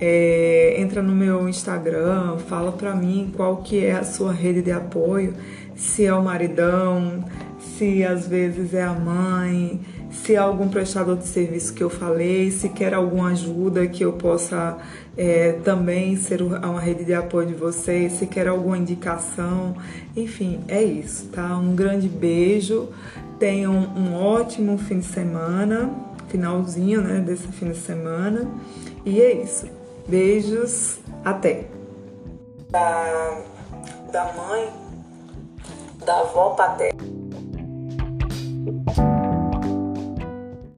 é, 0.00 0.76
entra 0.78 1.02
no 1.02 1.14
meu 1.14 1.46
Instagram, 1.46 2.38
fala 2.48 2.72
pra 2.72 2.94
mim 2.94 3.30
qual 3.36 3.58
que 3.58 3.84
é 3.84 3.92
a 3.92 4.02
sua 4.02 4.32
rede 4.32 4.62
de 4.62 4.72
apoio, 4.72 5.34
se 5.76 6.06
é 6.06 6.14
o 6.14 6.22
maridão, 6.22 7.22
se 7.60 8.02
às 8.02 8.26
vezes 8.26 8.72
é 8.72 8.82
a 8.82 8.94
mãe, 8.94 9.78
se 10.10 10.36
há 10.36 10.42
algum 10.42 10.68
prestador 10.68 11.16
de 11.16 11.26
serviço 11.26 11.74
que 11.74 11.82
eu 11.82 11.90
falei, 11.90 12.50
se 12.50 12.70
quer 12.70 12.94
alguma 12.94 13.30
ajuda 13.30 13.86
que 13.86 14.02
eu 14.02 14.14
possa 14.14 14.78
é, 15.14 15.52
também 15.64 16.16
ser 16.16 16.40
uma 16.40 16.80
rede 16.80 17.04
de 17.04 17.12
apoio 17.12 17.46
de 17.46 17.54
vocês, 17.54 18.12
se 18.12 18.26
quer 18.26 18.48
alguma 18.48 18.78
indicação, 18.78 19.76
enfim, 20.16 20.60
é 20.66 20.82
isso, 20.82 21.26
tá? 21.26 21.58
Um 21.58 21.74
grande 21.74 22.08
beijo, 22.08 22.88
tenham 23.38 23.74
um 23.74 24.14
ótimo 24.14 24.78
fim 24.78 25.00
de 25.00 25.06
semana, 25.06 25.90
finalzinho, 26.32 27.02
né, 27.02 27.20
desse 27.20 27.46
fim 27.48 27.70
de 27.70 27.78
semana, 27.78 28.50
e 29.04 29.20
é 29.20 29.34
isso. 29.34 29.66
Beijos, 30.08 30.98
até! 31.22 31.66
Da, 32.70 33.42
da 34.10 34.32
mãe, 34.32 34.72
da 36.04 36.20
avó 36.20 36.50
paterna. 36.50 37.11